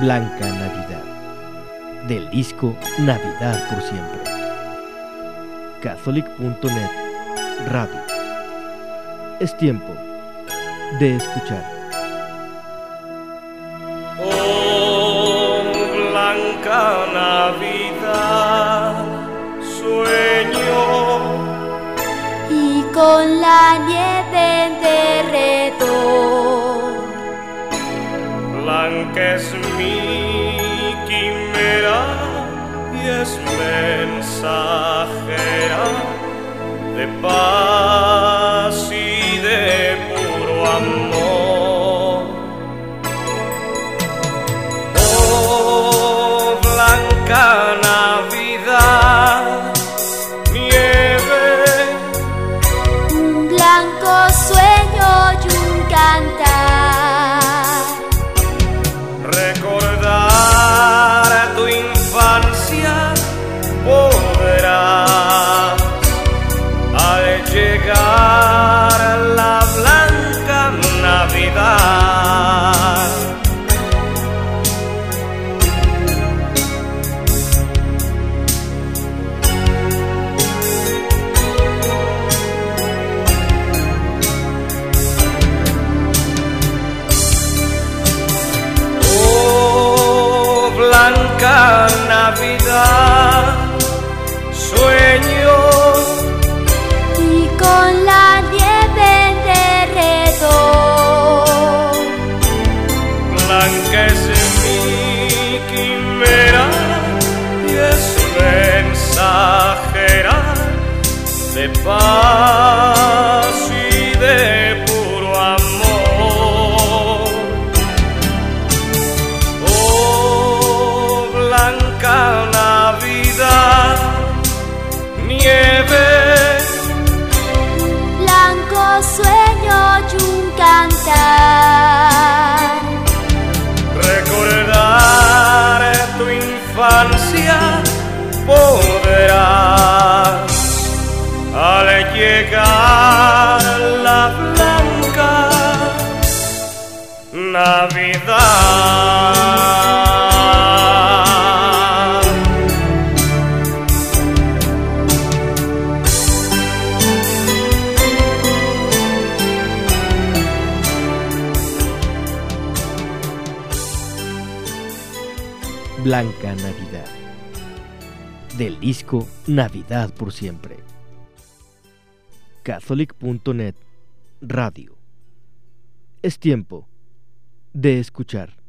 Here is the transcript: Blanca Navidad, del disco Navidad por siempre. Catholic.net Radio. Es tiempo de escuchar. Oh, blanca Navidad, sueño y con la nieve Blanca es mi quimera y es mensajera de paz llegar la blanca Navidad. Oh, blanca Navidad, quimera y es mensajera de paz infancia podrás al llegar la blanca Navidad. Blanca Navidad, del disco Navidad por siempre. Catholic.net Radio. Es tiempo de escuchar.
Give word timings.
Blanca 0.00 0.46
Navidad, 0.48 1.04
del 2.08 2.30
disco 2.30 2.74
Navidad 3.00 3.68
por 3.68 3.82
siempre. 3.82 4.20
Catholic.net 5.82 6.90
Radio. 7.68 8.00
Es 9.40 9.54
tiempo 9.58 9.92
de 10.98 11.16
escuchar. 11.16 11.62
Oh, 14.18 15.64
blanca 16.10 17.06
Navidad, 17.12 19.04
sueño 19.60 20.80
y 22.48 22.82
con 22.94 23.38
la 23.38 23.78
nieve 23.86 24.89
Blanca 29.00 29.34
es 29.34 29.54
mi 29.78 30.94
quimera 31.06 32.00
y 32.92 33.08
es 33.08 33.30
mensajera 33.58 35.04
de 36.96 37.06
paz 37.22 38.39
llegar 67.52 69.18
la 69.36 69.58
blanca 69.76 70.72
Navidad. 71.02 72.30
Oh, 89.12 90.70
blanca 90.76 91.88
Navidad, 92.08 93.39
quimera 105.90 106.66
y 107.66 107.72
es 107.90 108.16
mensajera 108.82 110.36
de 111.54 111.68
paz 111.84 112.99
infancia 136.90 137.58
podrás 138.46 139.30
al 141.54 141.88
llegar 142.14 143.62
la 144.02 144.22
blanca 144.54 145.32
Navidad. 147.32 148.60
Blanca 166.02 166.54
Navidad, 166.54 167.04
del 168.56 168.80
disco 168.80 169.28
Navidad 169.46 170.14
por 170.14 170.32
siempre. 170.32 170.78
Catholic.net 172.62 173.74
Radio. 174.40 174.96
Es 176.22 176.38
tiempo 176.38 176.88
de 177.74 177.98
escuchar. 177.98 178.59